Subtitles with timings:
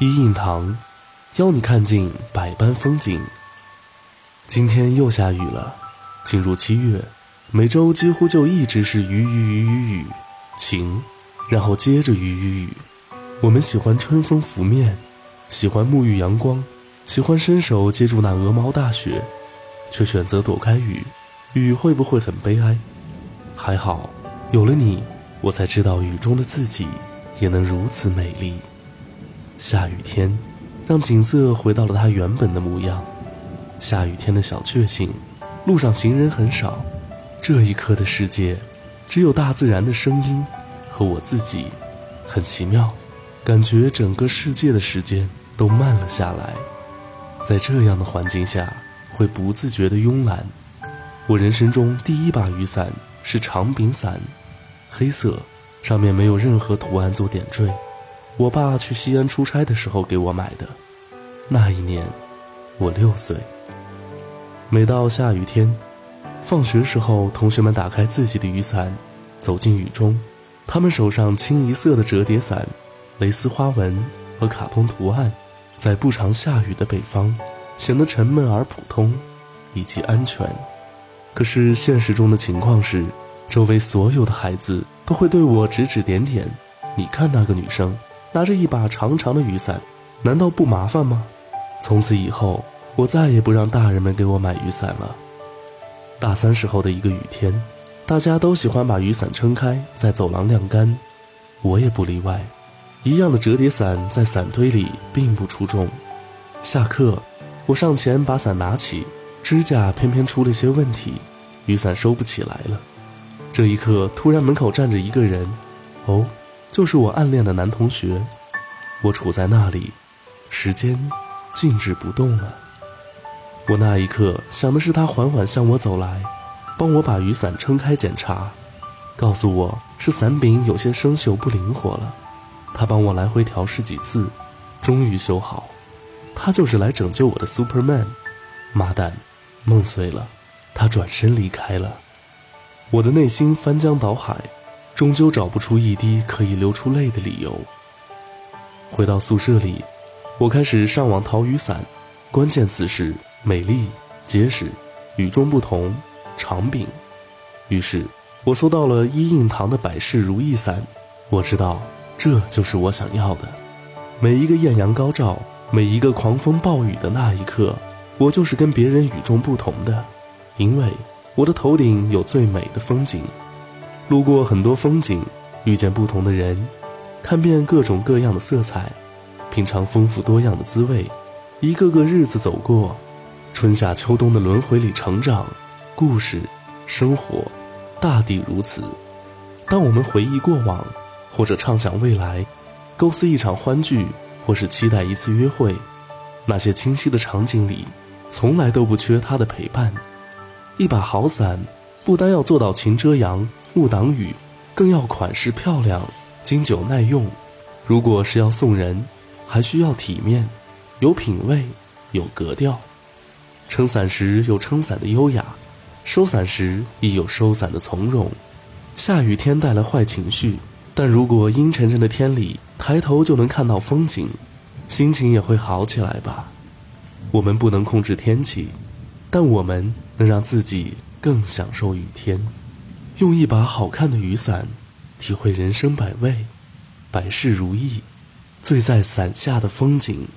[0.00, 0.78] 一印堂，
[1.38, 3.20] 邀你看尽百般风景。
[4.46, 5.74] 今天又下雨了，
[6.24, 7.04] 进入七月，
[7.50, 10.06] 每周几乎就一直是雨雨雨雨雨，
[10.56, 11.02] 晴，
[11.50, 12.68] 然后接着雨雨雨。
[13.40, 14.96] 我们喜欢春风拂面，
[15.48, 16.62] 喜欢沐浴阳光，
[17.04, 19.24] 喜欢伸手接住那鹅毛大雪，
[19.90, 21.02] 却选择躲开雨。
[21.54, 22.78] 雨会不会很悲哀？
[23.56, 24.08] 还好，
[24.52, 25.02] 有了你，
[25.40, 26.86] 我才知道雨中的自己
[27.40, 28.60] 也能如此美丽。
[29.58, 30.38] 下雨天，
[30.86, 33.04] 让景色回到了它原本的模样。
[33.80, 35.12] 下雨天的小确幸，
[35.66, 36.78] 路上行人很少，
[37.42, 38.56] 这一刻的世界，
[39.08, 40.46] 只有大自然的声音
[40.88, 41.66] 和我自己，
[42.24, 42.88] 很奇妙，
[43.42, 46.54] 感觉整个世界的时间都慢了下来。
[47.44, 48.72] 在这样的环境下，
[49.12, 50.46] 会不自觉的慵懒。
[51.26, 52.92] 我人生中第一把雨伞
[53.24, 54.20] 是长柄伞，
[54.88, 55.40] 黑色，
[55.82, 57.68] 上面没有任何图案做点缀。
[58.38, 60.68] 我爸去西安出差的时候给我买的。
[61.48, 62.06] 那一年，
[62.78, 63.36] 我六岁。
[64.70, 65.74] 每到下雨天，
[66.40, 68.96] 放学时候，同学们打开自己的雨伞，
[69.40, 70.16] 走进雨中，
[70.68, 72.64] 他们手上清一色的折叠伞，
[73.18, 73.98] 蕾丝花纹
[74.38, 75.32] 和卡通图案，
[75.76, 77.34] 在不常下雨的北方，
[77.76, 79.12] 显得沉闷而普通，
[79.74, 80.48] 以及安全。
[81.34, 83.04] 可是现实中的情况是，
[83.48, 86.48] 周围所有的孩子都会对我指指点点。
[86.96, 87.96] 你看那个女生
[88.38, 89.82] 拿着一把长长的雨伞，
[90.22, 91.24] 难道不麻烦吗？
[91.82, 92.64] 从此以后，
[92.94, 95.12] 我再也不让大人们给我买雨伞了。
[96.20, 97.52] 大三时候的一个雨天，
[98.06, 100.96] 大家都喜欢把雨伞撑开在走廊晾干，
[101.62, 102.40] 我也不例外。
[103.02, 105.88] 一样的折叠伞在伞堆里并不出众。
[106.62, 107.20] 下课，
[107.66, 109.04] 我上前把伞拿起。
[109.42, 111.14] 支架偏偏出了些问题，
[111.66, 112.78] 雨伞收不起来了。
[113.52, 115.50] 这一刻，突然门口站着一个人，
[116.04, 116.24] 哦，
[116.78, 118.24] 就是我暗恋的男同学。
[119.02, 119.90] 我处在那里，
[120.48, 121.10] 时间
[121.52, 122.54] 静止不动了。
[123.68, 126.22] 我那一刻想的是他缓缓向我走来，
[126.78, 128.52] 帮我把雨伞撑开检查，
[129.16, 132.14] 告诉我是伞柄有些生锈不灵活了。
[132.72, 134.28] 他帮我来回调试几次，
[134.80, 135.68] 终于修好。
[136.32, 138.06] 他就是来拯救我的 Superman。
[138.72, 139.16] 妈蛋！
[139.64, 140.28] 梦碎了，
[140.72, 141.98] 他转身离开了。
[142.92, 144.36] 我的内心翻江倒海，
[144.98, 147.56] 终究找不出一滴可以流出泪的理由。
[148.90, 149.80] 回到宿舍里，
[150.38, 151.86] 我开始上网淘雨伞，
[152.32, 153.14] 关键词是
[153.44, 153.86] 美丽、
[154.26, 154.66] 结实、
[155.14, 155.94] 与众不同、
[156.36, 156.84] 长柄。
[157.68, 158.04] 于是，
[158.42, 160.84] 我收到了一印堂的百事如意伞。
[161.30, 161.80] 我知道，
[162.18, 163.42] 这就是我想要的。
[164.18, 167.72] 每一个艳阳高照，每一个狂风暴雨的那一刻。
[168.16, 170.04] 我就是跟别人与众不同的，
[170.56, 170.90] 因为
[171.36, 173.22] 我的头顶有最美的风景，
[174.08, 175.22] 路过很多风景，
[175.64, 176.66] 遇见不同的人，
[177.22, 178.90] 看遍各种各样的色彩，
[179.50, 181.04] 品尝丰富多样的滋味，
[181.60, 182.96] 一个个日子走过，
[183.52, 185.46] 春夏秋冬的轮回里成长，
[185.94, 186.40] 故事，
[186.86, 187.44] 生活，
[188.00, 188.82] 大抵如此。
[189.66, 190.82] 当我们回忆过往，
[191.30, 192.46] 或者畅想未来，
[192.96, 194.06] 构思一场欢聚，
[194.46, 195.76] 或是期待一次约会，
[196.46, 197.84] 那些清晰的场景里。
[198.30, 199.90] 从来都不缺他的陪伴。
[200.76, 201.58] 一把好伞，
[202.04, 204.34] 不单要做到晴遮阳、雾挡雨，
[204.74, 206.02] 更要款式漂亮、
[206.42, 207.26] 经久耐用。
[207.86, 209.04] 如果是要送人，
[209.46, 210.48] 还需要体面、
[211.00, 211.64] 有品味、
[212.12, 212.80] 有格调。
[213.68, 215.44] 撑伞时有撑伞的优雅，
[216.02, 218.30] 收伞时亦有收伞的从容。
[218.96, 220.56] 下雨天带来坏情绪，
[220.94, 224.28] 但如果阴沉沉的天里抬头就能看到风景，
[224.88, 226.50] 心情也会好起来吧。
[227.30, 228.68] 我们不能控制天气，
[229.30, 232.44] 但我们能让自己更享受雨天。
[233.18, 234.68] 用一把好看的雨伞，
[235.18, 236.46] 体会人生百味，
[237.10, 238.02] 百事如意，
[238.62, 240.28] 醉在伞下的风景。